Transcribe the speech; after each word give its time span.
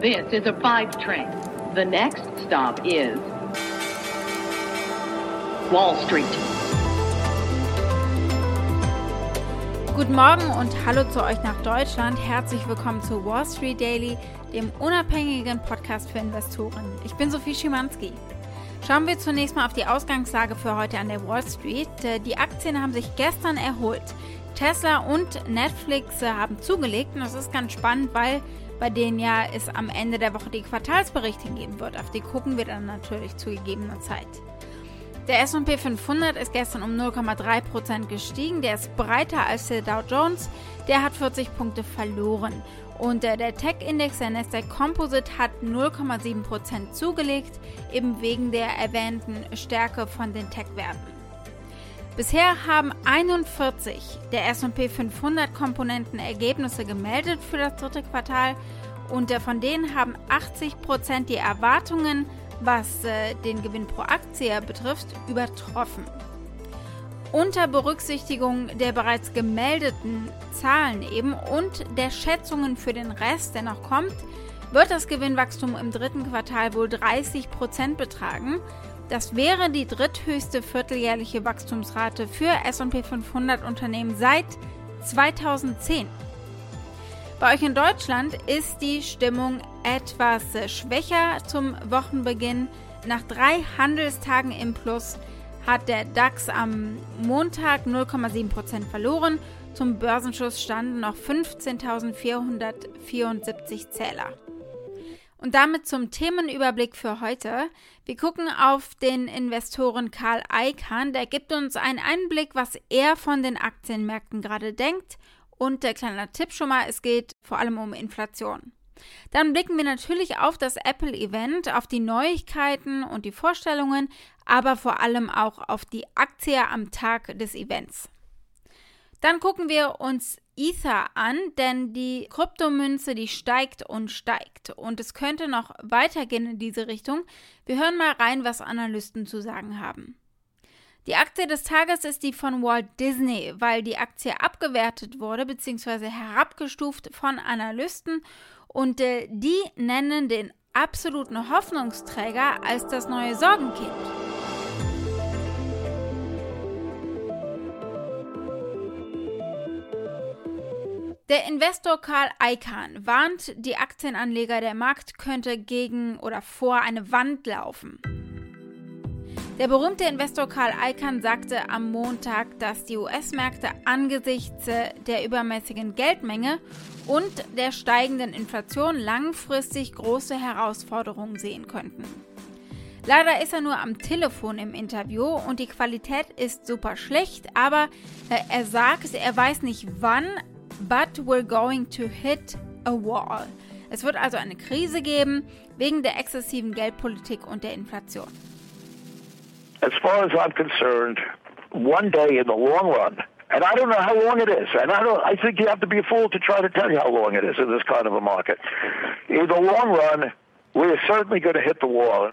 This 0.00 0.32
is 0.32 0.46
a 0.46 0.54
five 0.62 0.98
train. 0.98 1.28
The 1.74 1.84
next 1.84 2.22
stop 2.46 2.80
is 2.86 3.18
Wall 5.70 5.94
Street. 6.06 6.24
Guten 9.94 10.14
Morgen 10.14 10.48
und 10.58 10.74
hallo 10.86 11.04
zu 11.10 11.22
euch 11.22 11.42
nach 11.42 11.60
Deutschland. 11.60 12.18
Herzlich 12.18 12.66
willkommen 12.66 13.02
zu 13.02 13.22
Wall 13.26 13.44
Street 13.44 13.78
Daily, 13.78 14.16
dem 14.54 14.72
unabhängigen 14.78 15.60
Podcast 15.64 16.10
für 16.10 16.20
Investoren. 16.20 16.86
Ich 17.04 17.12
bin 17.16 17.30
Sophie 17.30 17.54
Schimanski. 17.54 18.14
Schauen 18.86 19.06
wir 19.06 19.18
zunächst 19.18 19.54
mal 19.54 19.66
auf 19.66 19.74
die 19.74 19.84
Ausgangslage 19.84 20.54
für 20.54 20.78
heute 20.78 20.96
an 20.96 21.08
der 21.08 21.28
Wall 21.28 21.42
Street. 21.42 21.90
Äh, 22.04 22.20
die 22.20 22.38
Aktien 22.38 22.80
haben 22.80 22.94
sich 22.94 23.14
gestern 23.16 23.58
erholt. 23.58 24.14
Tesla 24.54 25.00
und 25.00 25.46
Netflix 25.46 26.22
äh, 26.22 26.30
haben 26.30 26.58
zugelegt 26.62 27.14
und 27.14 27.20
das 27.20 27.34
ist 27.34 27.52
ganz 27.52 27.74
spannend, 27.74 28.14
weil 28.14 28.40
bei 28.80 28.90
denen 28.90 29.20
ja 29.20 29.44
es 29.54 29.68
am 29.68 29.88
Ende 29.88 30.18
der 30.18 30.34
Woche 30.34 30.50
die 30.50 30.62
Quartalsberichte 30.62 31.50
geben 31.50 31.78
wird. 31.78 31.96
Auf 31.98 32.10
die 32.10 32.22
gucken 32.22 32.56
wir 32.56 32.64
dann 32.64 32.86
natürlich 32.86 33.36
zu 33.36 33.50
gegebener 33.50 34.00
Zeit. 34.00 34.26
Der 35.28 35.42
S&P 35.42 35.76
500 35.76 36.36
ist 36.36 36.52
gestern 36.52 36.82
um 36.82 36.90
0,3% 36.98 38.06
gestiegen. 38.06 38.62
Der 38.62 38.74
ist 38.74 38.96
breiter 38.96 39.46
als 39.46 39.68
der 39.68 39.82
Dow 39.82 40.02
Jones. 40.08 40.48
Der 40.88 41.02
hat 41.02 41.12
40 41.12 41.56
Punkte 41.56 41.84
verloren. 41.84 42.62
Und 42.98 43.22
äh, 43.22 43.36
der 43.36 43.54
Tech-Index, 43.54 44.18
der 44.18 44.30
Nasdaq 44.30 44.68
Composite, 44.68 45.38
hat 45.38 45.52
0,7% 45.62 46.92
zugelegt, 46.92 47.60
eben 47.92 48.20
wegen 48.20 48.50
der 48.50 48.68
erwähnten 48.78 49.44
Stärke 49.56 50.06
von 50.06 50.32
den 50.32 50.50
Tech-Werten. 50.50 51.19
Bisher 52.16 52.66
haben 52.66 52.92
41 53.04 54.18
der 54.32 54.48
S&P 54.48 54.88
500 54.88 55.54
Komponenten 55.54 56.18
Ergebnisse 56.18 56.84
gemeldet 56.84 57.38
für 57.50 57.58
das 57.58 57.76
dritte 57.76 58.02
Quartal 58.02 58.56
und 59.10 59.32
von 59.32 59.60
denen 59.60 59.94
haben 59.94 60.14
80% 60.28 61.26
die 61.26 61.36
Erwartungen, 61.36 62.26
was 62.60 63.04
äh, 63.04 63.34
den 63.44 63.62
Gewinn 63.62 63.86
pro 63.86 64.02
Aktie 64.02 64.60
betrifft, 64.60 65.06
übertroffen. 65.28 66.04
Unter 67.32 67.68
Berücksichtigung 67.68 68.76
der 68.76 68.92
bereits 68.92 69.32
gemeldeten 69.32 70.28
Zahlen 70.52 71.02
eben 71.02 71.32
und 71.32 71.84
der 71.96 72.10
Schätzungen 72.10 72.76
für 72.76 72.92
den 72.92 73.12
Rest, 73.12 73.54
der 73.54 73.62
noch 73.62 73.82
kommt, 73.84 74.14
wird 74.72 74.90
das 74.90 75.06
Gewinnwachstum 75.06 75.76
im 75.76 75.92
dritten 75.92 76.28
Quartal 76.28 76.74
wohl 76.74 76.88
30% 76.88 77.94
betragen, 77.96 78.60
das 79.10 79.36
wäre 79.36 79.68
die 79.70 79.86
dritthöchste 79.86 80.62
vierteljährliche 80.62 81.44
Wachstumsrate 81.44 82.26
für 82.28 82.50
SP 82.64 83.02
500 83.02 83.64
Unternehmen 83.64 84.14
seit 84.16 84.46
2010. 85.04 86.06
Bei 87.40 87.54
euch 87.54 87.62
in 87.62 87.74
Deutschland 87.74 88.38
ist 88.46 88.78
die 88.80 89.02
Stimmung 89.02 89.60
etwas 89.82 90.44
schwächer 90.70 91.38
zum 91.46 91.74
Wochenbeginn. 91.88 92.68
Nach 93.06 93.22
drei 93.22 93.64
Handelstagen 93.78 94.52
im 94.52 94.74
Plus 94.74 95.16
hat 95.66 95.88
der 95.88 96.04
DAX 96.04 96.48
am 96.48 96.98
Montag 97.22 97.86
0,7% 97.86 98.84
verloren. 98.90 99.38
Zum 99.74 99.98
Börsenschluss 99.98 100.62
standen 100.62 101.00
noch 101.00 101.16
15.474 101.16 103.90
Zähler. 103.90 104.32
Und 105.40 105.54
damit 105.54 105.86
zum 105.86 106.10
Themenüberblick 106.10 106.94
für 106.94 107.22
heute. 107.22 107.70
Wir 108.04 108.14
gucken 108.14 108.50
auf 108.50 108.94
den 108.96 109.26
Investoren 109.26 110.10
Karl 110.10 110.42
Eichhahn. 110.50 111.14
Der 111.14 111.24
gibt 111.24 111.50
uns 111.50 111.76
einen 111.76 111.98
Einblick, 111.98 112.54
was 112.54 112.78
er 112.90 113.16
von 113.16 113.42
den 113.42 113.56
Aktienmärkten 113.56 114.42
gerade 114.42 114.74
denkt. 114.74 115.16
Und 115.48 115.82
der 115.82 115.94
kleine 115.94 116.30
Tipp 116.30 116.52
schon 116.52 116.68
mal, 116.68 116.84
es 116.88 117.00
geht 117.00 117.36
vor 117.40 117.58
allem 117.58 117.78
um 117.78 117.94
Inflation. 117.94 118.72
Dann 119.30 119.54
blicken 119.54 119.78
wir 119.78 119.84
natürlich 119.84 120.36
auf 120.36 120.58
das 120.58 120.76
Apple-Event, 120.76 121.72
auf 121.72 121.86
die 121.86 122.00
Neuigkeiten 122.00 123.02
und 123.02 123.24
die 123.24 123.32
Vorstellungen, 123.32 124.10
aber 124.44 124.76
vor 124.76 125.00
allem 125.00 125.30
auch 125.30 125.66
auf 125.70 125.86
die 125.86 126.04
Aktie 126.16 126.68
am 126.68 126.90
Tag 126.90 127.38
des 127.38 127.54
Events. 127.54 128.10
Dann 129.22 129.40
gucken 129.40 129.70
wir 129.70 130.00
uns 130.00 130.36
Ether 130.60 131.16
an, 131.16 131.38
denn 131.56 131.94
die 131.94 132.26
Kryptomünze, 132.28 133.14
die 133.14 133.28
steigt 133.28 133.82
und 133.88 134.10
steigt. 134.10 134.70
Und 134.70 135.00
es 135.00 135.14
könnte 135.14 135.48
noch 135.48 135.70
weitergehen 135.82 136.46
in 136.46 136.58
diese 136.58 136.86
Richtung. 136.86 137.24
Wir 137.64 137.78
hören 137.80 137.96
mal 137.96 138.12
rein, 138.12 138.44
was 138.44 138.60
Analysten 138.60 139.26
zu 139.26 139.40
sagen 139.40 139.80
haben. 139.80 140.16
Die 141.06 141.16
Aktie 141.16 141.46
des 141.46 141.62
Tages 141.62 142.04
ist 142.04 142.22
die 142.22 142.34
von 142.34 142.62
Walt 142.62 142.86
Disney, 143.00 143.54
weil 143.56 143.82
die 143.82 143.96
Aktie 143.96 144.38
abgewertet 144.38 145.18
wurde 145.18 145.46
bzw. 145.46 146.10
herabgestuft 146.10 147.08
von 147.14 147.38
Analysten 147.38 148.22
und 148.68 149.00
äh, 149.00 149.26
die 149.30 149.58
nennen 149.76 150.28
den 150.28 150.52
absoluten 150.74 151.50
Hoffnungsträger 151.50 152.62
als 152.62 152.86
das 152.86 153.08
neue 153.08 153.34
Sorgenkind. 153.34 154.29
Der 161.30 161.46
Investor 161.46 162.00
Karl 162.00 162.28
Icahn 162.42 163.06
warnt 163.06 163.54
die 163.56 163.76
Aktienanleger, 163.76 164.60
der 164.60 164.74
Markt 164.74 165.16
könnte 165.16 165.58
gegen 165.58 166.18
oder 166.18 166.42
vor 166.42 166.80
eine 166.80 167.12
Wand 167.12 167.46
laufen. 167.46 168.00
Der 169.56 169.68
berühmte 169.68 170.02
Investor 170.06 170.48
Karl 170.48 170.72
Icahn 170.90 171.22
sagte 171.22 171.70
am 171.70 171.92
Montag, 171.92 172.58
dass 172.58 172.84
die 172.84 172.96
US-Märkte 172.96 173.68
angesichts 173.84 174.64
der 174.66 175.24
übermäßigen 175.24 175.94
Geldmenge 175.94 176.58
und 177.06 177.30
der 177.56 177.70
steigenden 177.70 178.34
Inflation 178.34 178.96
langfristig 178.96 179.92
große 179.92 180.34
Herausforderungen 180.34 181.38
sehen 181.38 181.68
könnten. 181.68 182.02
Leider 183.06 183.40
ist 183.40 183.52
er 183.52 183.60
nur 183.60 183.78
am 183.78 183.98
Telefon 183.98 184.58
im 184.58 184.74
Interview 184.74 185.26
und 185.26 185.60
die 185.60 185.68
Qualität 185.68 186.26
ist 186.36 186.66
super 186.66 186.96
schlecht, 186.96 187.46
aber 187.54 187.84
äh, 188.30 188.40
er 188.48 188.66
sagt, 188.66 189.14
er 189.14 189.36
weiß 189.36 189.62
nicht 189.62 189.86
wann, 190.00 190.26
but 190.88 191.18
we're 191.18 191.42
going 191.42 191.86
to 191.86 192.06
hit 192.08 192.56
a 192.86 192.94
wall. 192.94 193.46
Es 193.90 194.04
wird 194.04 194.16
also 194.16 194.36
eine 194.36 194.54
Krise 194.54 195.02
geben 195.02 195.46
wegen 195.76 196.02
der 196.02 196.18
exzessiven 196.18 196.72
Geldpolitik 196.74 197.46
und 197.46 197.64
der 197.64 197.74
Inflation. 197.74 198.28
As 199.82 199.92
far 200.02 200.24
as 200.24 200.32
I'm 200.32 200.52
concerned, 200.52 201.18
one 201.72 202.10
day 202.10 202.38
in 202.38 202.46
the 202.46 202.54
long 202.54 202.90
run, 202.90 203.16
and 203.50 203.64
I 203.64 203.74
don't 203.74 203.88
know 203.88 204.00
how 204.00 204.14
long 204.14 204.40
it 204.40 204.48
is, 204.48 204.68
and 204.80 204.92
I 204.92 205.02
don't. 205.02 205.20
I 205.24 205.34
think 205.34 205.58
you 205.58 205.66
have 205.66 205.80
to 205.80 205.86
be 205.86 205.98
a 205.98 206.02
fool 206.02 206.28
to 206.28 206.38
try 206.38 206.60
to 206.60 206.68
tell 206.68 206.90
you 206.90 206.98
how 206.98 207.10
long 207.10 207.34
it 207.34 207.44
is 207.44 207.56
in 207.58 207.70
this 207.70 207.82
kind 207.82 208.06
of 208.06 208.12
a 208.12 208.20
market. 208.20 208.58
In 209.28 209.46
the 209.48 209.60
long 209.60 209.90
run, 209.90 210.32
we're 210.74 211.00
certainly 211.08 211.40
going 211.40 211.56
to 211.56 211.62
hit 211.62 211.80
the 211.80 211.86
wall. 211.86 212.30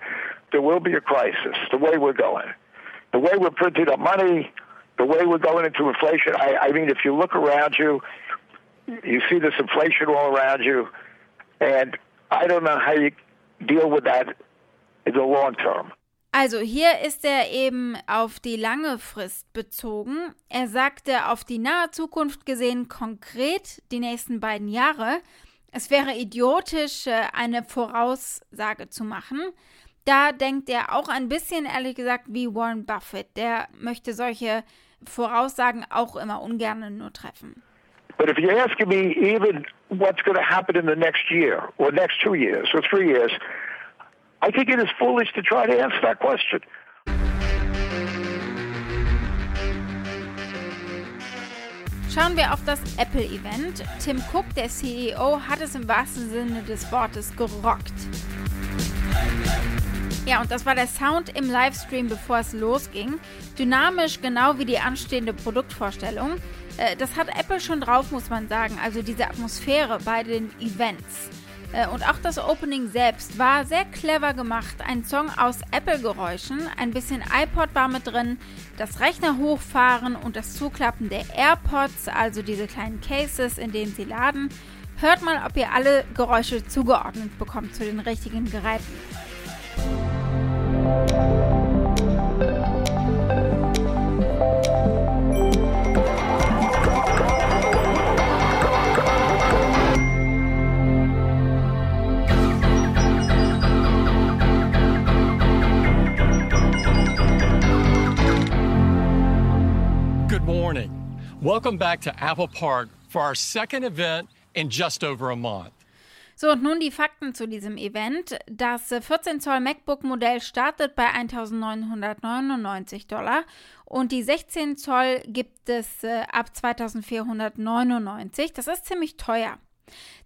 There 0.51 0.61
will 0.61 0.79
be 0.79 0.93
a 0.93 1.01
crisis. 1.01 1.55
The 1.71 1.77
way 1.77 1.97
we're 1.97 2.13
going, 2.13 2.47
the 3.13 3.19
way 3.19 3.31
we're 3.37 3.49
printing 3.49 3.89
our 3.89 3.97
money, 3.97 4.51
the 4.97 5.05
way 5.05 5.25
we're 5.25 5.37
going 5.37 5.65
into 5.65 5.89
inflation. 5.89 6.33
I, 6.35 6.57
I 6.61 6.71
mean, 6.71 6.89
if 6.89 6.99
you 7.03 7.15
look 7.15 7.35
around 7.35 7.75
you, 7.79 8.01
you 8.87 9.21
see 9.29 9.39
this 9.39 9.53
inflation 9.59 10.07
all 10.09 10.35
around 10.35 10.63
you, 10.63 10.87
and 11.59 11.97
I 12.31 12.47
don't 12.47 12.63
know 12.63 12.79
how 12.79 12.93
you 12.93 13.11
deal 13.65 13.89
with 13.89 14.03
that 14.05 14.35
in 15.05 15.13
the 15.13 15.21
long 15.21 15.55
term. 15.55 15.91
Also 16.31 16.59
hier 16.59 16.99
ist 17.05 17.25
er 17.25 17.49
eben 17.51 17.97
auf 18.05 18.39
die 18.39 18.57
lange 18.57 18.99
Frist 18.99 19.51
bezogen. 19.53 20.35
Er 20.49 20.67
sagte 20.67 21.29
auf 21.29 21.43
die 21.43 21.57
nahe 21.57 21.89
Zukunft 21.91 22.45
gesehen 22.45 22.89
konkret 22.89 23.81
die 23.91 23.99
nächsten 23.99 24.39
beiden 24.39 24.67
Jahre. 24.67 25.21
Es 25.71 25.89
wäre 25.89 26.13
idiotisch, 26.13 27.07
äh, 27.07 27.23
eine 27.33 27.63
Voraussage 27.63 28.89
zu 28.89 29.03
machen. 29.03 29.39
Da 30.05 30.31
denkt 30.31 30.69
er 30.69 30.95
auch 30.95 31.09
ein 31.09 31.27
bisschen, 31.27 31.65
ehrlich 31.65 31.95
gesagt, 31.95 32.25
wie 32.29 32.53
Warren 32.53 32.85
Buffett. 32.85 33.35
Der 33.35 33.67
möchte 33.77 34.13
solche 34.13 34.63
Voraussagen 35.05 35.85
auch 35.89 36.15
immer 36.15 36.41
ungern 36.41 36.97
nur 36.97 37.13
treffen. 37.13 37.63
But 38.17 38.29
if 38.29 38.37
you're 38.37 38.57
asking 38.57 38.89
me 38.89 39.15
even 39.33 39.65
what's 39.89 40.21
going 40.21 40.37
to 40.37 40.43
happen 40.43 40.75
in 40.75 40.85
the 40.85 40.95
next 40.95 41.29
year 41.29 41.69
or 41.77 41.91
next 41.91 42.21
two 42.21 42.33
years 42.33 42.69
or 42.73 42.81
three 42.81 43.07
years, 43.07 43.31
I 44.41 44.51
think 44.51 44.69
it 44.69 44.79
is 44.79 44.89
foolish 44.97 45.33
to 45.33 45.41
try 45.41 45.65
to 45.65 45.81
answer 45.81 45.99
that 46.01 46.19
question. 46.19 46.61
Schauen 52.09 52.35
wir 52.35 52.51
auf 52.51 52.63
das 52.65 52.79
Apple-Event. 52.97 53.83
Tim 54.03 54.23
Cook, 54.33 54.45
der 54.55 54.69
CEO, 54.69 55.39
hat 55.47 55.61
es 55.61 55.75
im 55.75 55.87
wahrsten 55.87 56.29
Sinne 56.29 56.63
des 56.63 56.91
Wortes 56.91 57.35
gerockt. 57.35 57.93
Ja, 60.25 60.41
und 60.41 60.51
das 60.51 60.65
war 60.65 60.73
der 60.73 60.87
Sound 60.87 61.37
im 61.37 61.49
Livestream, 61.49 62.09
bevor 62.09 62.39
es 62.39 62.53
losging. 62.53 63.19
Dynamisch, 63.57 64.19
genau 64.19 64.57
wie 64.57 64.65
die 64.65 64.79
anstehende 64.79 65.31
Produktvorstellung. 65.31 66.37
Äh, 66.77 66.95
das 66.95 67.15
hat 67.15 67.27
Apple 67.37 67.59
schon 67.59 67.81
drauf, 67.81 68.11
muss 68.11 68.29
man 68.29 68.47
sagen. 68.47 68.77
Also 68.83 69.01
diese 69.01 69.25
Atmosphäre 69.25 69.99
bei 70.03 70.23
den 70.23 70.51
Events. 70.59 71.29
Äh, 71.73 71.87
und 71.87 72.07
auch 72.07 72.17
das 72.21 72.37
Opening 72.37 72.89
selbst 72.89 73.37
war 73.37 73.65
sehr 73.65 73.85
clever 73.85 74.33
gemacht. 74.33 74.77
Ein 74.87 75.03
Song 75.03 75.29
aus 75.37 75.59
Apple-Geräuschen, 75.71 76.61
ein 76.77 76.91
bisschen 76.91 77.21
iPod 77.21 77.69
war 77.73 77.87
mit 77.87 78.07
drin, 78.07 78.39
das 78.77 78.99
Rechner 78.99 79.37
hochfahren 79.37 80.15
und 80.15 80.35
das 80.35 80.53
Zuklappen 80.53 81.09
der 81.09 81.25
AirPods, 81.35 82.07
also 82.07 82.41
diese 82.41 82.67
kleinen 82.67 83.01
Cases, 83.01 83.57
in 83.57 83.71
denen 83.71 83.93
sie 83.93 84.05
laden. 84.05 84.49
Hört 84.99 85.21
mal, 85.21 85.43
ob 85.45 85.55
ihr 85.57 85.71
alle 85.71 86.05
Geräusche 86.15 86.65
zugeordnet 86.65 87.37
bekommt 87.37 87.75
zu 87.75 87.83
den 87.83 87.99
richtigen 87.99 88.49
Geräten. 88.49 88.85
Good 110.29 110.43
morning. 110.43 110.91
Welcome 111.41 111.77
back 111.77 112.01
to 112.01 112.13
Apple 112.21 112.49
Park 112.49 112.89
for 113.07 113.21
our 113.21 113.33
second 113.33 113.85
event 113.85 114.27
in 114.53 114.69
just 114.69 115.01
over 115.01 115.29
a 115.29 115.37
month. 115.37 115.71
So, 116.35 116.51
und 116.51 116.61
nun 116.61 116.81
die 116.81 116.91
Fakten 116.91 117.33
zu 117.33 117.47
diesem 117.47 117.77
Event. 117.77 118.37
Das 118.45 118.89
14 118.89 119.39
Zoll 119.39 119.61
MacBook 119.61 120.03
Modell 120.03 120.41
startet 120.41 120.95
bei 120.95 121.05
1999 121.05 123.07
Dollar 123.07 123.45
und 123.85 124.11
die 124.11 124.21
16 124.21 124.75
Zoll 124.75 125.21
gibt 125.27 125.69
es 125.69 126.03
äh, 126.03 126.23
ab 126.29 126.53
2499. 126.53 128.51
Das 128.51 128.67
ist 128.67 128.85
ziemlich 128.85 129.15
teuer. 129.15 129.57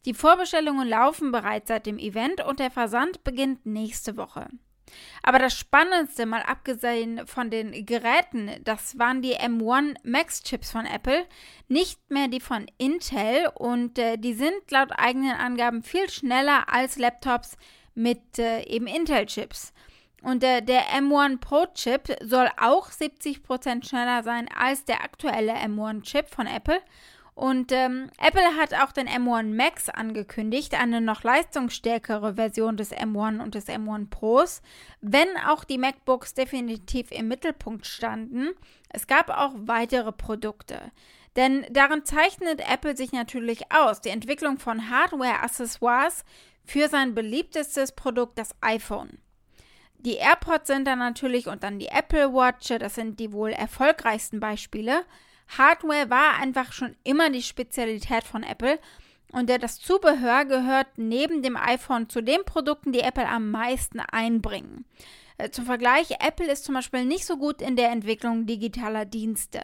Die 0.05 0.15
Vorbestellungen 0.15 0.89
laufen 0.89 1.31
bereits 1.31 1.67
seit 1.67 1.85
dem 1.85 1.99
Event 1.99 2.43
und 2.43 2.59
der 2.59 2.71
Versand 2.71 3.23
beginnt 3.23 3.67
nächste 3.67 4.17
Woche. 4.17 4.47
Aber 5.23 5.39
das 5.39 5.57
Spannendste, 5.57 6.25
mal 6.25 6.41
abgesehen 6.41 7.25
von 7.27 7.49
den 7.49 7.85
Geräten, 7.85 8.51
das 8.63 8.97
waren 8.97 9.21
die 9.21 9.35
M1 9.35 9.95
Max 10.03 10.43
Chips 10.43 10.71
von 10.71 10.85
Apple, 10.85 11.25
nicht 11.67 11.99
mehr 12.09 12.27
die 12.27 12.39
von 12.39 12.65
Intel 12.77 13.49
und 13.55 13.97
äh, 13.99 14.17
die 14.17 14.33
sind 14.33 14.71
laut 14.71 14.91
eigenen 14.97 15.33
Angaben 15.33 15.83
viel 15.83 16.09
schneller 16.09 16.71
als 16.71 16.97
Laptops 16.97 17.57
mit 17.93 18.39
äh, 18.39 18.63
eben 18.63 18.87
Intel 18.87 19.25
Chips. 19.25 19.73
Und 20.21 20.43
äh, 20.43 20.61
der 20.61 20.83
M1 20.89 21.39
Pro 21.39 21.65
Chip 21.73 22.15
soll 22.21 22.49
auch 22.59 22.89
70% 22.91 23.87
schneller 23.87 24.23
sein 24.23 24.47
als 24.55 24.85
der 24.85 25.03
aktuelle 25.03 25.53
M1 25.53 26.03
Chip 26.03 26.29
von 26.29 26.45
Apple 26.45 26.81
und 27.41 27.71
ähm, 27.71 28.11
Apple 28.19 28.55
hat 28.55 28.75
auch 28.75 28.91
den 28.91 29.07
M1 29.09 29.55
Max 29.55 29.89
angekündigt, 29.89 30.79
eine 30.79 31.01
noch 31.01 31.23
leistungsstärkere 31.23 32.35
Version 32.35 32.77
des 32.77 32.91
M1 32.93 33.41
und 33.41 33.55
des 33.55 33.67
M1 33.67 34.11
Pros, 34.11 34.61
wenn 34.99 35.27
auch 35.47 35.63
die 35.63 35.79
MacBooks 35.79 36.35
definitiv 36.35 37.09
im 37.09 37.27
Mittelpunkt 37.27 37.87
standen. 37.87 38.49
Es 38.89 39.07
gab 39.07 39.31
auch 39.31 39.53
weitere 39.55 40.11
Produkte. 40.11 40.91
Denn 41.35 41.65
darin 41.71 42.05
zeichnet 42.05 42.61
Apple 42.71 42.95
sich 42.95 43.11
natürlich 43.11 43.63
aus, 43.71 44.01
die 44.01 44.09
Entwicklung 44.09 44.59
von 44.59 44.91
Hardware-Accessoires 44.91 46.23
für 46.63 46.89
sein 46.89 47.15
beliebtestes 47.15 47.93
Produkt, 47.93 48.37
das 48.37 48.53
iPhone. 48.61 49.17
Die 49.97 50.17
AirPods 50.17 50.67
sind 50.67 50.85
dann 50.85 50.99
natürlich 50.99 51.47
und 51.47 51.63
dann 51.63 51.79
die 51.79 51.87
Apple 51.87 52.35
Watch, 52.35 52.67
das 52.67 52.93
sind 52.93 53.19
die 53.19 53.33
wohl 53.33 53.49
erfolgreichsten 53.49 54.39
Beispiele. 54.39 55.05
Hardware 55.57 56.09
war 56.09 56.39
einfach 56.39 56.71
schon 56.71 56.95
immer 57.03 57.29
die 57.29 57.43
Spezialität 57.43 58.23
von 58.23 58.43
Apple 58.43 58.79
und 59.31 59.49
das 59.49 59.79
Zubehör 59.79 60.45
gehört 60.45 60.87
neben 60.97 61.41
dem 61.41 61.55
iPhone 61.55 62.09
zu 62.09 62.21
den 62.21 62.43
Produkten, 62.45 62.91
die 62.91 62.99
Apple 62.99 63.27
am 63.27 63.49
meisten 63.51 63.99
einbringen. 63.99 64.85
Äh, 65.37 65.49
zum 65.49 65.65
Vergleich, 65.65 66.11
Apple 66.19 66.51
ist 66.51 66.65
zum 66.65 66.75
Beispiel 66.75 67.05
nicht 67.05 67.25
so 67.25 67.37
gut 67.37 67.61
in 67.61 67.75
der 67.75 67.91
Entwicklung 67.91 68.45
digitaler 68.45 69.05
Dienste. 69.05 69.61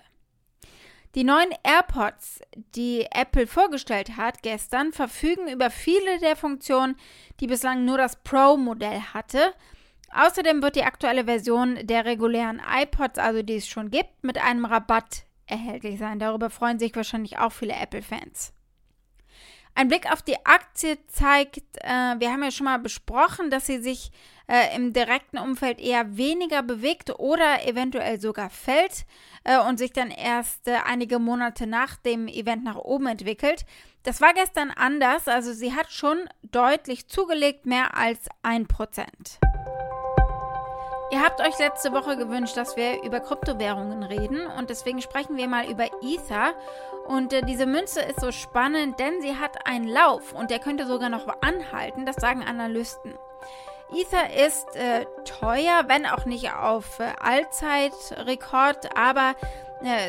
Die 1.15 1.23
neuen 1.23 1.49
AirPods, 1.63 2.41
die 2.75 3.07
Apple 3.11 3.47
vorgestellt 3.47 4.17
hat 4.17 4.43
gestern, 4.43 4.91
verfügen 4.91 5.47
über 5.47 5.69
viele 5.69 6.19
der 6.19 6.35
Funktionen, 6.35 6.95
die 7.39 7.47
bislang 7.47 7.85
nur 7.85 7.97
das 7.97 8.17
Pro-Modell 8.23 9.01
hatte. 9.13 9.53
Außerdem 10.13 10.61
wird 10.61 10.75
die 10.75 10.83
aktuelle 10.83 11.25
Version 11.25 11.79
der 11.81 12.05
regulären 12.05 12.61
iPods, 12.81 13.19
also 13.19 13.41
die 13.41 13.55
es 13.55 13.67
schon 13.67 13.89
gibt, 13.89 14.23
mit 14.23 14.37
einem 14.37 14.65
Rabatt 14.65 15.26
erhältlich 15.47 15.99
sein. 15.99 16.19
Darüber 16.19 16.49
freuen 16.49 16.79
sich 16.79 16.95
wahrscheinlich 16.95 17.37
auch 17.39 17.51
viele 17.51 17.73
Apple-Fans. 17.73 18.53
Ein 19.77 19.89
Blick 19.89 20.11
auf 20.11 20.23
die 20.23 20.43
Aktie 20.43 20.97
zeigt, 21.05 21.61
äh, 21.83 22.15
wir 22.17 22.31
haben 22.31 22.43
ja 22.43 22.49
schon 22.49 22.65
mal 22.65 22.79
besprochen, 22.79 23.51
dass 23.51 23.67
sie 23.67 23.77
sich 23.77 24.11
äh, 24.47 24.75
im 24.75 24.91
direkten 24.91 25.37
Umfeld 25.37 25.79
eher 25.79 26.17
weniger 26.17 26.63
bewegt 26.63 27.11
oder 27.19 27.63
eventuell 27.67 28.19
sogar 28.19 28.49
fällt 28.49 29.05
äh, 29.43 29.59
und 29.59 29.77
sich 29.77 29.93
dann 29.93 30.09
erst 30.09 30.67
äh, 30.67 30.77
einige 30.83 31.19
Monate 31.19 31.67
nach 31.67 31.95
dem 31.97 32.27
Event 32.27 32.63
nach 32.63 32.77
oben 32.77 33.05
entwickelt. 33.05 33.65
Das 34.01 34.19
war 34.19 34.33
gestern 34.33 34.71
anders, 34.71 35.27
also 35.27 35.53
sie 35.53 35.73
hat 35.73 35.91
schon 35.91 36.17
deutlich 36.41 37.07
zugelegt, 37.07 37.67
mehr 37.67 37.95
als 37.95 38.29
1%. 38.41 39.05
Ihr 41.09 41.21
habt 41.21 41.39
euch 41.39 41.57
letzte 41.57 41.93
Woche 41.93 42.17
gewünscht, 42.17 42.57
dass 42.57 42.75
wir 42.75 43.01
über 43.01 43.21
Kryptowährungen 43.21 44.03
reden 44.03 44.45
und 44.45 44.69
deswegen 44.69 45.01
sprechen 45.01 45.37
wir 45.37 45.47
mal 45.47 45.65
über 45.69 45.85
Ether. 46.01 46.53
Und 47.07 47.31
äh, 47.31 47.41
diese 47.41 47.65
Münze 47.65 48.01
ist 48.01 48.19
so 48.19 48.33
spannend, 48.33 48.99
denn 48.99 49.21
sie 49.21 49.37
hat 49.37 49.65
einen 49.65 49.87
Lauf 49.87 50.33
und 50.33 50.51
der 50.51 50.59
könnte 50.59 50.85
sogar 50.85 51.07
noch 51.07 51.25
anhalten, 51.39 52.05
das 52.05 52.17
sagen 52.17 52.43
Analysten. 52.43 53.13
Ether 53.89 54.45
ist 54.45 54.75
äh, 54.75 55.05
teuer, 55.23 55.85
wenn 55.87 56.05
auch 56.05 56.25
nicht 56.25 56.51
auf 56.51 56.99
äh, 56.99 57.13
Allzeitrekord, 57.21 58.97
aber 58.97 59.35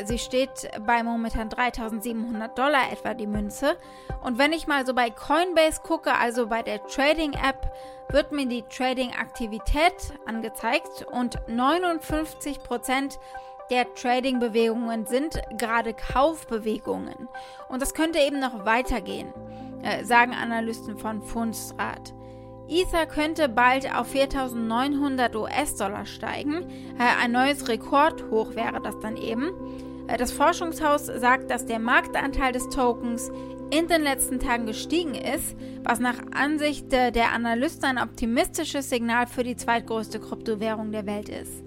sie 0.05 0.17
steht 0.17 0.69
bei 0.85 1.03
momentan 1.03 1.49
3700 1.49 2.57
Dollar 2.57 2.91
etwa 2.91 3.13
die 3.13 3.27
Münze. 3.27 3.77
Und 4.23 4.37
wenn 4.37 4.51
ich 4.51 4.67
mal 4.67 4.85
so 4.85 4.93
bei 4.93 5.09
Coinbase 5.09 5.81
gucke, 5.81 6.13
also 6.15 6.47
bei 6.47 6.63
der 6.63 6.83
Trading-App, 6.85 7.71
wird 8.11 8.31
mir 8.31 8.47
die 8.47 8.63
Trading-Aktivität 8.63 10.13
angezeigt 10.25 11.05
und 11.11 11.39
59% 11.47 13.19
der 13.69 13.93
Trading-Bewegungen 13.93 15.05
sind 15.05 15.39
gerade 15.57 15.93
Kaufbewegungen. 15.93 17.29
Und 17.67 17.81
das 17.81 17.93
könnte 17.93 18.19
eben 18.19 18.39
noch 18.39 18.65
weitergehen, 18.65 19.31
äh, 19.83 20.03
sagen 20.03 20.33
Analysten 20.33 20.97
von 20.97 21.21
Fundstrat. 21.21 22.13
Ether 22.69 23.07
könnte 23.07 23.49
bald 23.49 23.91
auf 23.95 24.13
4.900 24.13 25.35
US-Dollar 25.35 26.05
steigen. 26.05 26.63
Äh, 26.99 27.23
ein 27.23 27.31
neues 27.31 27.67
Rekordhoch 27.67 28.55
wäre 28.55 28.79
das 28.81 28.99
dann 28.99 29.17
eben. 29.17 29.51
Äh, 30.07 30.17
das 30.17 30.31
Forschungshaus 30.31 31.07
sagt, 31.07 31.49
dass 31.49 31.65
der 31.65 31.79
Marktanteil 31.79 32.53
des 32.53 32.69
Tokens 32.69 33.31
in 33.71 33.87
den 33.87 34.03
letzten 34.03 34.39
Tagen 34.39 34.67
gestiegen 34.67 35.15
ist, 35.15 35.55
was 35.83 35.99
nach 35.99 36.17
Ansicht 36.31 36.91
der 36.91 37.33
Analysten 37.33 37.85
ein 37.85 38.03
optimistisches 38.03 38.89
Signal 38.89 39.27
für 39.27 39.43
die 39.43 39.55
zweitgrößte 39.55 40.19
Kryptowährung 40.19 40.91
der 40.91 41.05
Welt 41.05 41.29
ist. 41.29 41.63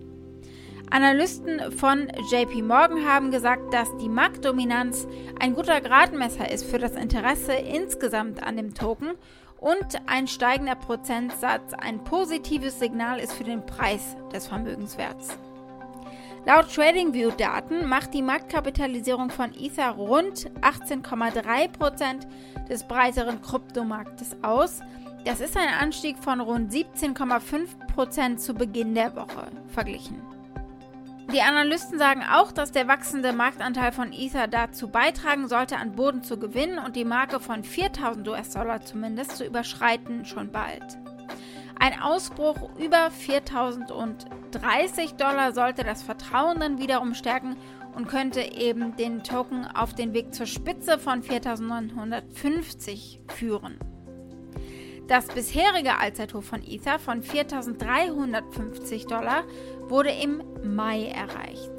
Analysten 0.90 1.72
von 1.72 2.08
JP 2.30 2.62
Morgan 2.62 3.06
haben 3.08 3.30
gesagt, 3.30 3.72
dass 3.72 3.96
die 3.96 4.08
Marktdominanz 4.10 5.06
ein 5.40 5.54
guter 5.54 5.80
Gradmesser 5.80 6.50
ist 6.50 6.64
für 6.64 6.78
das 6.78 6.92
Interesse 6.96 7.52
insgesamt 7.52 8.42
an 8.42 8.56
dem 8.56 8.74
Token 8.74 9.12
und 9.62 10.02
ein 10.06 10.26
steigender 10.26 10.74
Prozentsatz 10.74 11.72
ein 11.72 12.02
positives 12.02 12.80
Signal 12.80 13.20
ist 13.20 13.32
für 13.32 13.44
den 13.44 13.64
Preis 13.64 14.16
des 14.32 14.48
Vermögenswerts. 14.48 15.38
Laut 16.44 16.74
TradingView-Daten 16.74 17.86
macht 17.88 18.12
die 18.12 18.22
Marktkapitalisierung 18.22 19.30
von 19.30 19.54
Ether 19.54 19.90
rund 19.90 20.50
18,3% 20.60 22.26
des 22.68 22.82
breiteren 22.82 23.40
Kryptomarktes 23.40 24.36
aus. 24.42 24.80
Das 25.24 25.40
ist 25.40 25.56
ein 25.56 25.68
Anstieg 25.68 26.18
von 26.18 26.40
rund 26.40 26.72
17,5% 26.72 28.38
zu 28.38 28.54
Beginn 28.54 28.96
der 28.96 29.14
Woche 29.14 29.46
verglichen. 29.68 30.20
Die 31.32 31.40
Analysten 31.40 31.98
sagen 31.98 32.22
auch, 32.30 32.52
dass 32.52 32.72
der 32.72 32.88
wachsende 32.88 33.32
Marktanteil 33.32 33.92
von 33.92 34.12
Ether 34.12 34.48
dazu 34.48 34.88
beitragen 34.88 35.48
sollte, 35.48 35.78
an 35.78 35.92
Boden 35.92 36.22
zu 36.22 36.38
gewinnen 36.38 36.78
und 36.78 36.94
die 36.94 37.06
Marke 37.06 37.40
von 37.40 37.64
4000 37.64 38.28
US-Dollar 38.28 38.82
zumindest 38.82 39.38
zu 39.38 39.46
überschreiten 39.46 40.26
schon 40.26 40.52
bald. 40.52 40.98
Ein 41.80 41.98
Ausbruch 42.02 42.68
über 42.78 43.10
4030 43.10 45.14
Dollar 45.14 45.52
sollte 45.52 45.84
das 45.84 46.02
Vertrauen 46.02 46.60
dann 46.60 46.78
wiederum 46.78 47.14
stärken 47.14 47.56
und 47.94 48.08
könnte 48.08 48.42
eben 48.42 48.94
den 48.96 49.22
Token 49.22 49.66
auf 49.66 49.94
den 49.94 50.12
Weg 50.12 50.34
zur 50.34 50.44
Spitze 50.44 50.98
von 50.98 51.22
4950 51.22 53.20
führen. 53.28 53.78
Das 55.08 55.26
bisherige 55.26 55.98
Allzeithoch 55.98 56.42
von 56.42 56.62
Ether 56.62 56.98
von 56.98 57.22
4.350 57.22 59.08
Dollar 59.08 59.44
wurde 59.88 60.10
im 60.10 60.42
Mai 60.62 61.08
erreicht. 61.08 61.70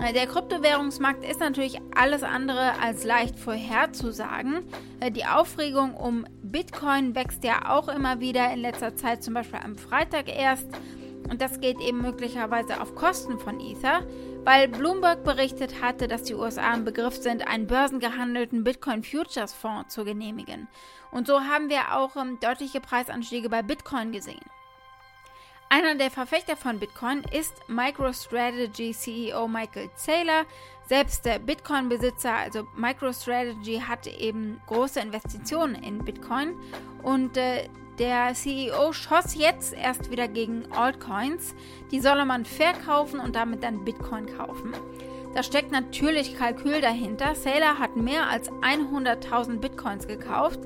Äh, 0.00 0.12
der 0.12 0.26
Kryptowährungsmarkt 0.26 1.24
ist 1.24 1.40
natürlich 1.40 1.80
alles 1.94 2.22
andere 2.22 2.78
als 2.80 3.04
leicht 3.04 3.38
vorherzusagen. 3.38 4.64
Äh, 5.00 5.10
die 5.10 5.24
Aufregung 5.24 5.94
um 5.94 6.26
Bitcoin 6.42 7.14
wächst 7.14 7.44
ja 7.44 7.70
auch 7.70 7.88
immer 7.88 8.20
wieder 8.20 8.52
in 8.52 8.60
letzter 8.60 8.94
Zeit, 8.96 9.22
zum 9.22 9.34
Beispiel 9.34 9.60
am 9.62 9.76
Freitag 9.76 10.28
erst. 10.28 10.66
Und 11.28 11.40
das 11.40 11.60
geht 11.60 11.80
eben 11.80 12.02
möglicherweise 12.02 12.80
auf 12.80 12.94
Kosten 12.94 13.38
von 13.38 13.58
Ether. 13.58 14.02
Weil 14.46 14.68
Bloomberg 14.68 15.24
berichtet 15.24 15.82
hatte, 15.82 16.06
dass 16.06 16.22
die 16.22 16.34
USA 16.34 16.72
im 16.72 16.84
Begriff 16.84 17.16
sind, 17.16 17.48
einen 17.48 17.66
börsengehandelten 17.66 18.62
Bitcoin 18.62 19.02
Futures 19.02 19.52
Fonds 19.52 19.92
zu 19.92 20.04
genehmigen. 20.04 20.68
Und 21.10 21.26
so 21.26 21.40
haben 21.40 21.68
wir 21.68 21.96
auch 21.96 22.14
ähm, 22.14 22.38
deutliche 22.40 22.80
Preisanstiege 22.80 23.48
bei 23.48 23.62
Bitcoin 23.62 24.12
gesehen. 24.12 24.44
Einer 25.68 25.96
der 25.96 26.12
Verfechter 26.12 26.56
von 26.56 26.78
Bitcoin 26.78 27.24
ist 27.32 27.68
MicroStrategy 27.68 28.92
CEO 28.92 29.48
Michael 29.48 29.90
Saylor, 29.96 30.44
selbst 30.86 31.24
der 31.24 31.40
Bitcoin-Besitzer. 31.40 32.32
Also 32.32 32.68
MicroStrategy 32.76 33.80
hat 33.80 34.06
eben 34.06 34.60
große 34.68 35.00
Investitionen 35.00 35.74
in 35.74 36.04
Bitcoin 36.04 36.54
und 37.02 37.36
äh, 37.36 37.68
der 37.98 38.34
CEO 38.34 38.92
schoss 38.92 39.34
jetzt 39.34 39.72
erst 39.74 40.10
wieder 40.10 40.28
gegen 40.28 40.70
Altcoins. 40.72 41.54
Die 41.90 42.00
solle 42.00 42.24
man 42.24 42.44
verkaufen 42.44 43.20
und 43.20 43.36
damit 43.36 43.62
dann 43.62 43.84
Bitcoin 43.84 44.26
kaufen. 44.26 44.72
Da 45.34 45.42
steckt 45.42 45.70
natürlich 45.70 46.38
Kalkül 46.38 46.80
dahinter. 46.80 47.34
Saylor 47.34 47.78
hat 47.78 47.96
mehr 47.96 48.28
als 48.28 48.50
100.000 48.50 49.58
Bitcoins 49.58 50.06
gekauft. 50.06 50.60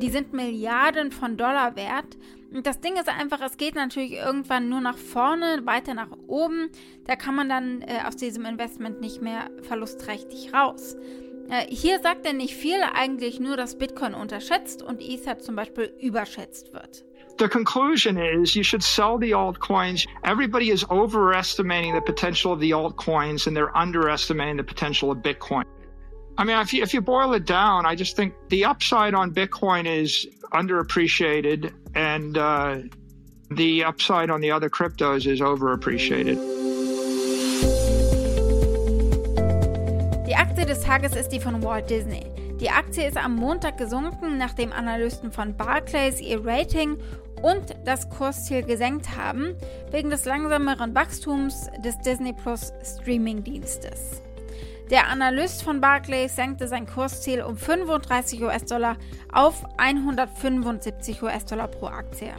Die 0.00 0.10
sind 0.10 0.32
Milliarden 0.32 1.12
von 1.12 1.36
Dollar 1.36 1.76
wert. 1.76 2.16
Und 2.52 2.66
das 2.66 2.80
Ding 2.80 2.96
ist 2.96 3.08
einfach, 3.08 3.40
es 3.42 3.58
geht 3.58 3.74
natürlich 3.74 4.12
irgendwann 4.12 4.68
nur 4.68 4.80
nach 4.80 4.96
vorne, 4.96 5.60
weiter 5.66 5.94
nach 5.94 6.10
oben. 6.26 6.70
Da 7.04 7.14
kann 7.14 7.34
man 7.34 7.48
dann 7.48 7.82
äh, 7.82 8.00
aus 8.06 8.16
diesem 8.16 8.46
Investment 8.46 9.00
nicht 9.00 9.20
mehr 9.20 9.50
verlustträchtig 9.62 10.54
raus. 10.54 10.96
Äh, 11.50 11.66
hier 11.68 11.98
sagt 12.00 12.26
er 12.26 12.34
nicht 12.34 12.54
viel, 12.54 12.80
eigentlich 12.94 13.40
nur, 13.40 13.56
dass 13.56 13.78
Bitcoin 13.78 14.14
unterschätzt 14.14 14.82
und 14.82 15.00
Ether 15.00 15.38
zum 15.38 15.56
Beispiel 15.56 15.92
überschätzt 16.00 16.72
wird. 16.72 17.04
The 17.38 17.48
conclusion 17.48 18.16
is 18.16 18.56
you 18.56 18.64
should 18.64 18.82
sell 18.82 19.16
the 19.18 19.32
altcoins. 19.32 20.06
Everybody 20.24 20.70
is 20.70 20.84
overestimating 20.90 21.94
the 21.94 22.00
potential 22.00 22.52
of 22.52 22.60
the 22.60 22.72
altcoins 22.72 23.46
and 23.46 23.56
they're 23.56 23.74
underestimating 23.76 24.56
the 24.56 24.64
potential 24.64 25.10
of 25.10 25.18
Bitcoin. 25.18 25.64
I 26.36 26.44
mean, 26.44 26.58
if 26.58 26.72
you, 26.72 26.82
if 26.82 26.92
you 26.92 27.00
boil 27.00 27.32
it 27.34 27.44
down, 27.44 27.86
I 27.86 27.94
just 27.94 28.16
think 28.16 28.34
the 28.48 28.64
upside 28.64 29.14
on 29.14 29.32
Bitcoin 29.32 29.86
is 29.86 30.26
underappreciated 30.52 31.72
and 31.94 32.36
uh, 32.36 32.78
the 33.50 33.84
upside 33.84 34.30
on 34.30 34.40
the 34.40 34.50
other 34.50 34.68
cryptos 34.68 35.26
is 35.26 35.40
overappreciated. 35.40 36.67
Tages 40.88 41.16
ist 41.16 41.28
die 41.32 41.40
von 41.40 41.62
Walt 41.62 41.90
Disney. 41.90 42.24
Die 42.62 42.70
Aktie 42.70 43.06
ist 43.06 43.18
am 43.18 43.36
Montag 43.36 43.76
gesunken, 43.76 44.38
nachdem 44.38 44.72
Analysten 44.72 45.30
von 45.30 45.54
Barclays 45.54 46.18
ihr 46.18 46.42
Rating 46.42 46.96
und 47.42 47.76
das 47.84 48.08
Kursziel 48.08 48.62
gesenkt 48.62 49.14
haben, 49.14 49.54
wegen 49.90 50.08
des 50.08 50.24
langsameren 50.24 50.94
Wachstums 50.94 51.68
des 51.84 51.98
Disney 51.98 52.32
Plus 52.32 52.72
Streaming-Dienstes. 52.82 54.22
Der 54.90 55.08
Analyst 55.08 55.62
von 55.62 55.82
Barclays 55.82 56.34
senkte 56.34 56.66
sein 56.66 56.86
Kursziel 56.86 57.42
um 57.42 57.58
35 57.58 58.42
US-Dollar 58.42 58.96
auf 59.30 59.66
175 59.76 61.22
US-Dollar 61.22 61.68
pro 61.68 61.88
Aktie. 61.88 62.32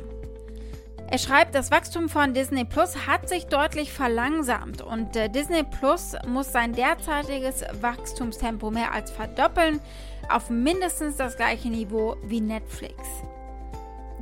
Er 1.12 1.18
schreibt, 1.18 1.56
das 1.56 1.72
Wachstum 1.72 2.08
von 2.08 2.36
Disney 2.36 2.66
Plus 2.66 3.08
hat 3.08 3.28
sich 3.30 3.48
deutlich 3.48 3.92
verlangsamt 3.92 4.84
und 4.84 5.16
äh, 5.16 5.28
Disney 5.28 5.64
Plus 5.64 6.16
muss 6.28 6.52
sein 6.52 6.74
derzeitiges 6.74 7.64
Wachstumstempo 7.82 8.70
mehr 8.70 8.94
als 8.94 9.10
verdoppeln 9.10 9.80
auf 10.30 10.52
mindestens 10.52 11.18
das 11.18 11.36
gleiche 11.36 11.70
Niveau 11.70 12.16
wie 12.24 12.42
Netflix. 12.42 12.94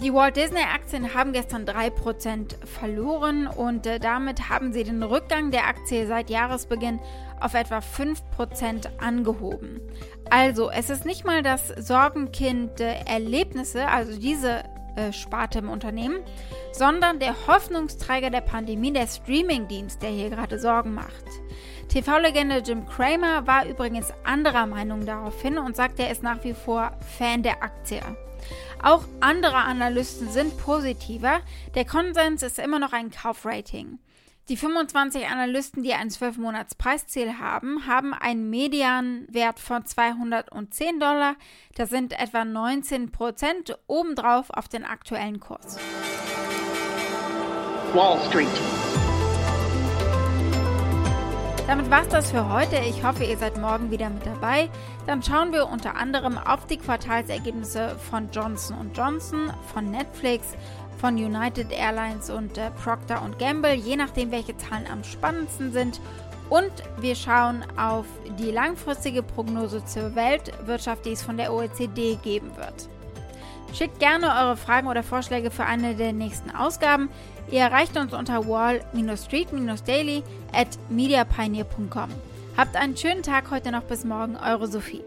Die 0.01 0.13
Walt 0.13 0.37
Disney 0.37 0.61
Aktien 0.61 1.13
haben 1.13 1.33
gestern 1.33 1.65
3% 1.65 2.65
verloren 2.65 3.47
und 3.47 3.85
äh, 3.85 3.99
damit 3.99 4.47
haben 4.47 4.71
sie 4.71 4.85
den 4.85 5.03
Rückgang 5.03 5.51
der 5.51 5.67
Aktie 5.67 6.07
seit 6.07 6.29
Jahresbeginn 6.29 7.01
auf 7.41 7.53
etwa 7.53 7.79
5% 7.79 8.99
angehoben. 8.99 9.81
Also, 10.29 10.69
es 10.69 10.89
ist 10.89 11.03
nicht 11.03 11.25
mal 11.25 11.43
das 11.43 11.67
Sorgenkind 11.67 12.79
der 12.79 13.09
Erlebnisse, 13.09 13.89
also 13.89 14.17
diese 14.17 14.63
äh, 14.97 15.13
Sparte 15.13 15.59
im 15.59 15.69
Unternehmen, 15.69 16.17
sondern 16.77 17.19
der 17.19 17.47
Hoffnungsträger 17.47 18.29
der 18.29 18.41
Pandemie, 18.41 18.93
der 18.93 19.07
Streamingdienst, 19.07 20.01
der 20.01 20.09
hier 20.09 20.29
gerade 20.29 20.59
Sorgen 20.59 20.93
macht. 20.93 21.25
TV-Legende 21.89 22.57
Jim 22.57 22.85
Cramer 22.85 23.47
war 23.47 23.65
übrigens 23.65 24.13
anderer 24.23 24.67
Meinung 24.67 25.05
daraufhin 25.05 25.57
und 25.57 25.75
sagt, 25.75 25.99
er 25.99 26.11
ist 26.11 26.21
nach 26.21 26.43
wie 26.43 26.53
vor 26.53 26.91
Fan 27.17 27.43
der 27.43 27.63
Aktie. 27.63 28.01
Auch 28.83 29.05
andere 29.21 29.55
Analysten 29.55 30.29
sind 30.29 30.57
positiver. 30.57 31.39
Der 31.75 31.85
Konsens 31.85 32.43
ist 32.43 32.59
immer 32.59 32.79
noch 32.79 32.93
ein 32.93 33.09
Kaufrating. 33.09 33.99
Die 34.49 34.55
25 34.55 35.27
Analysten, 35.27 35.83
die 35.83 35.93
ein 35.93 36.09
12-Monats-Preisziel 36.09 37.37
haben, 37.39 37.85
haben 37.85 38.13
einen 38.13 38.49
Medianwert 38.49 39.59
von 39.59 39.85
210 39.85 41.01
Dollar. 41.01 41.35
Das 41.75 41.89
sind 41.89 42.17
etwa 42.17 42.45
19 42.45 43.11
Prozent 43.11 43.77
obendrauf 43.87 44.49
auf 44.51 44.69
den 44.69 44.85
aktuellen 44.85 45.41
Kurs. 45.41 45.77
Wall 47.93 48.19
Street. 48.27 48.47
Damit 51.67 51.89
war's 51.89 52.07
das 52.09 52.31
für 52.31 52.51
heute. 52.51 52.77
Ich 52.77 53.03
hoffe, 53.03 53.23
ihr 53.23 53.37
seid 53.37 53.57
morgen 53.57 53.91
wieder 53.91 54.09
mit 54.09 54.25
dabei. 54.25 54.69
Dann 55.05 55.21
schauen 55.23 55.51
wir 55.51 55.67
unter 55.67 55.95
anderem 55.95 56.37
auf 56.37 56.65
die 56.65 56.77
Quartalsergebnisse 56.77 57.95
von 58.09 58.29
Johnson 58.31 58.91
Johnson, 58.93 59.51
von 59.73 59.89
Netflix, 59.91 60.55
von 60.99 61.15
United 61.15 61.71
Airlines 61.71 62.29
und 62.29 62.57
äh, 62.57 62.71
Procter 62.71 63.21
Gamble, 63.39 63.73
je 63.73 63.95
nachdem, 63.95 64.31
welche 64.31 64.57
Zahlen 64.57 64.87
am 64.91 65.03
spannendsten 65.03 65.71
sind. 65.71 66.01
Und 66.49 66.71
wir 66.99 67.15
schauen 67.15 67.63
auf 67.77 68.05
die 68.39 68.51
langfristige 68.51 69.21
Prognose 69.21 69.83
zur 69.85 70.15
Weltwirtschaft, 70.15 71.05
die 71.05 71.11
es 71.11 71.21
von 71.21 71.37
der 71.37 71.53
OECD 71.53 72.15
geben 72.23 72.55
wird. 72.55 72.89
Schickt 73.73 73.99
gerne 73.99 74.27
eure 74.27 74.57
Fragen 74.57 74.87
oder 74.87 75.03
Vorschläge 75.03 75.51
für 75.51 75.65
eine 75.65 75.93
der 75.95 76.13
nächsten 76.13 76.51
Ausgaben. 76.51 77.09
Ihr 77.49 77.61
erreicht 77.61 77.95
uns 77.97 78.13
unter 78.13 78.45
wall-street-daily 78.47 80.23
at 80.53 80.67
mediapioneer.com. 80.89 82.09
Habt 82.57 82.75
einen 82.75 82.97
schönen 82.97 83.23
Tag 83.23 83.51
heute 83.51 83.71
noch 83.71 83.83
bis 83.83 84.03
morgen, 84.03 84.35
eure 84.35 84.67
Sophie. 84.67 85.03